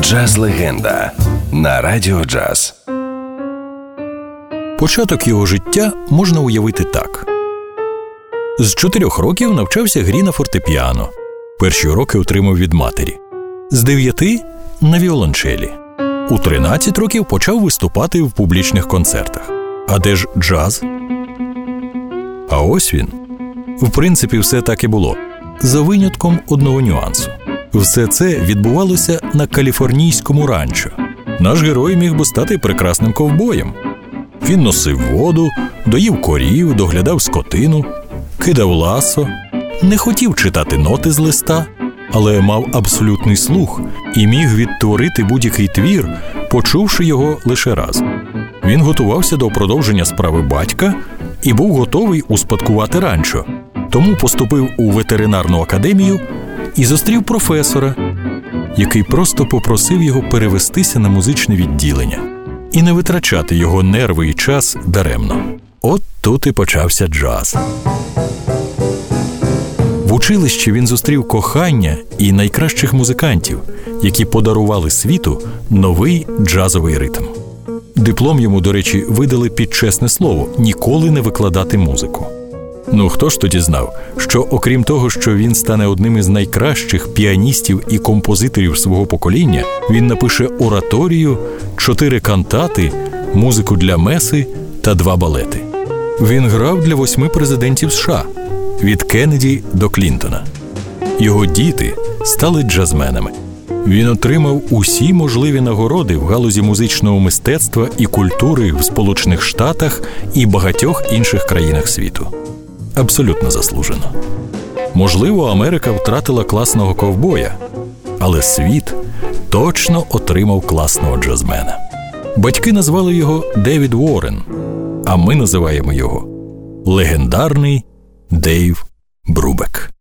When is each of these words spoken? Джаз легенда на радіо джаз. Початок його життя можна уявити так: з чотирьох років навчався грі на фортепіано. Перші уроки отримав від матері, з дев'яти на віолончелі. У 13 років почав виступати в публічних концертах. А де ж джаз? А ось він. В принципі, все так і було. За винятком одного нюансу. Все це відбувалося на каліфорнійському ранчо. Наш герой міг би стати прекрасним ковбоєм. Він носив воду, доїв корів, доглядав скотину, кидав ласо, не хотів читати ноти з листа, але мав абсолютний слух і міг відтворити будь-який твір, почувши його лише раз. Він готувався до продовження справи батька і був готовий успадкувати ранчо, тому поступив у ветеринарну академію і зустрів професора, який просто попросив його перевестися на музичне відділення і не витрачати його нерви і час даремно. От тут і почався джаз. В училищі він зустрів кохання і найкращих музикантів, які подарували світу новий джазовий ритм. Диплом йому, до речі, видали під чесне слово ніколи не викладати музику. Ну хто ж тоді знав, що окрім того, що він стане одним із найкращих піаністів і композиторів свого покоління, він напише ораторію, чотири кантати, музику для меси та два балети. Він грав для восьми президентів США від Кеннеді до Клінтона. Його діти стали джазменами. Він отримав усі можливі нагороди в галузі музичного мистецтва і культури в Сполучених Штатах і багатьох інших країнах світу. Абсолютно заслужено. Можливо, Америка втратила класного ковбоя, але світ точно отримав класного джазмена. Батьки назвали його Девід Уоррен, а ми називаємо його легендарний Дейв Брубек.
Джаз 0.00 0.38
легенда 0.38 1.12
на 1.52 1.80
радіо 1.80 2.24
джаз. 2.24 2.74
Початок 4.78 5.26
його 5.26 5.46
життя 5.46 5.92
можна 6.10 6.40
уявити 6.40 6.84
так: 6.84 7.26
з 8.58 8.74
чотирьох 8.74 9.18
років 9.18 9.54
навчався 9.54 10.02
грі 10.02 10.22
на 10.22 10.32
фортепіано. 10.32 11.10
Перші 11.60 11.88
уроки 11.88 12.18
отримав 12.18 12.56
від 12.56 12.72
матері, 12.72 13.18
з 13.70 13.82
дев'яти 13.82 14.40
на 14.80 14.98
віолончелі. 14.98 15.70
У 16.30 16.38
13 16.38 16.98
років 16.98 17.24
почав 17.24 17.60
виступати 17.60 18.22
в 18.22 18.32
публічних 18.32 18.88
концертах. 18.88 19.50
А 19.88 19.98
де 19.98 20.16
ж 20.16 20.28
джаз? 20.38 20.82
А 22.50 22.60
ось 22.60 22.94
він. 22.94 23.08
В 23.80 23.90
принципі, 23.90 24.38
все 24.38 24.62
так 24.62 24.84
і 24.84 24.88
було. 24.88 25.16
За 25.60 25.80
винятком 25.80 26.38
одного 26.48 26.80
нюансу. 26.80 27.30
Все 27.76 28.06
це 28.06 28.40
відбувалося 28.40 29.20
на 29.34 29.46
каліфорнійському 29.46 30.46
ранчо. 30.46 30.90
Наш 31.40 31.62
герой 31.62 31.96
міг 31.96 32.14
би 32.14 32.24
стати 32.24 32.58
прекрасним 32.58 33.12
ковбоєм. 33.12 33.72
Він 34.48 34.62
носив 34.62 35.00
воду, 35.12 35.48
доїв 35.86 36.20
корів, 36.20 36.74
доглядав 36.74 37.22
скотину, 37.22 37.84
кидав 38.38 38.70
ласо, 38.70 39.28
не 39.82 39.96
хотів 39.96 40.34
читати 40.34 40.78
ноти 40.78 41.10
з 41.10 41.18
листа, 41.18 41.66
але 42.12 42.40
мав 42.40 42.66
абсолютний 42.72 43.36
слух 43.36 43.80
і 44.14 44.26
міг 44.26 44.54
відтворити 44.54 45.24
будь-який 45.24 45.68
твір, 45.68 46.08
почувши 46.50 47.04
його 47.04 47.38
лише 47.44 47.74
раз. 47.74 48.02
Він 48.64 48.80
готувався 48.80 49.36
до 49.36 49.48
продовження 49.48 50.04
справи 50.04 50.42
батька 50.42 50.94
і 51.42 51.52
був 51.52 51.76
готовий 51.76 52.22
успадкувати 52.28 53.00
ранчо, 53.00 53.44
тому 53.90 54.16
поступив 54.16 54.68
у 54.78 54.90
ветеринарну 54.90 55.60
академію 55.60 56.20
і 56.76 56.84
зустрів 56.84 57.22
професора, 57.22 57.94
який 58.76 59.02
просто 59.02 59.46
попросив 59.46 60.02
його 60.02 60.22
перевестися 60.30 60.98
на 60.98 61.08
музичне 61.08 61.56
відділення 61.56 62.18
і 62.72 62.82
не 62.82 62.92
витрачати 62.92 63.56
його 63.56 63.82
нерви 63.82 64.28
і 64.28 64.34
час 64.34 64.76
даремно. 64.86 65.44
От 65.82 66.02
тут 66.20 66.46
і 66.46 66.52
почався 66.52 67.06
джаз. 67.06 67.56
В 70.04 70.12
училищі 70.12 70.72
він 70.72 70.86
зустрів 70.86 71.28
кохання 71.28 71.96
і 72.18 72.32
найкращих 72.32 72.92
музикантів, 72.92 73.58
які 74.02 74.24
подарували 74.24 74.90
світу 74.90 75.42
новий 75.70 76.26
джазовий 76.40 76.98
ритм. 76.98 77.24
Диплом 77.96 78.40
йому, 78.40 78.60
до 78.60 78.72
речі, 78.72 79.04
видали 79.08 79.50
під 79.50 79.74
чесне 79.74 80.08
слово 80.08 80.48
ніколи 80.58 81.10
не 81.10 81.20
викладати 81.20 81.78
музику. 81.78 82.26
Ну 82.92 83.08
хто 83.08 83.30
ж 83.30 83.40
тоді 83.40 83.60
знав, 83.60 83.96
що 84.16 84.40
окрім 84.40 84.84
того, 84.84 85.10
що 85.10 85.34
він 85.34 85.54
стане 85.54 85.86
одним 85.86 86.18
із 86.18 86.28
найкращих 86.28 87.14
піаністів 87.14 87.82
і 87.88 87.98
композиторів 87.98 88.78
свого 88.78 89.06
покоління, 89.06 89.64
він 89.90 90.06
напише 90.06 90.46
ораторію, 90.46 91.38
чотири 91.76 92.20
кантати, 92.20 92.92
музику 93.34 93.76
для 93.76 93.96
меси 93.96 94.46
та 94.80 94.94
два 94.94 95.16
балети. 95.16 95.58
Він 96.20 96.48
грав 96.48 96.84
для 96.84 96.94
восьми 96.94 97.28
президентів 97.28 97.92
США 97.92 98.22
від 98.82 99.02
Кеннеді 99.02 99.62
до 99.72 99.90
Клінтона. 99.90 100.44
Його 101.18 101.46
діти 101.46 101.94
стали 102.24 102.62
джазменами. 102.62 103.30
Він 103.86 104.08
отримав 104.08 104.62
усі 104.70 105.12
можливі 105.12 105.60
нагороди 105.60 106.16
в 106.16 106.26
галузі 106.26 106.62
музичного 106.62 107.20
мистецтва 107.20 107.88
і 107.98 108.06
культури 108.06 108.72
в 108.72 108.84
Сполучених 108.84 109.42
Штатах 109.42 110.02
і 110.34 110.46
багатьох 110.46 111.02
інших 111.12 111.44
країнах 111.46 111.88
світу. 111.88 112.26
Абсолютно 112.96 113.50
заслужено. 113.50 114.12
Можливо, 114.94 115.50
Америка 115.50 115.92
втратила 115.92 116.44
класного 116.44 116.94
ковбоя, 116.94 117.54
але 118.20 118.42
світ 118.42 118.94
точно 119.50 120.04
отримав 120.10 120.66
класного 120.66 121.16
джазмена. 121.16 121.78
Батьки 122.36 122.72
назвали 122.72 123.14
його 123.14 123.44
Девід 123.56 123.94
Уоррен, 123.94 124.42
а 125.06 125.16
ми 125.16 125.34
називаємо 125.34 125.92
його 125.92 126.28
легендарний 126.86 127.84
Дейв 128.30 128.86
Брубек. 129.26 129.95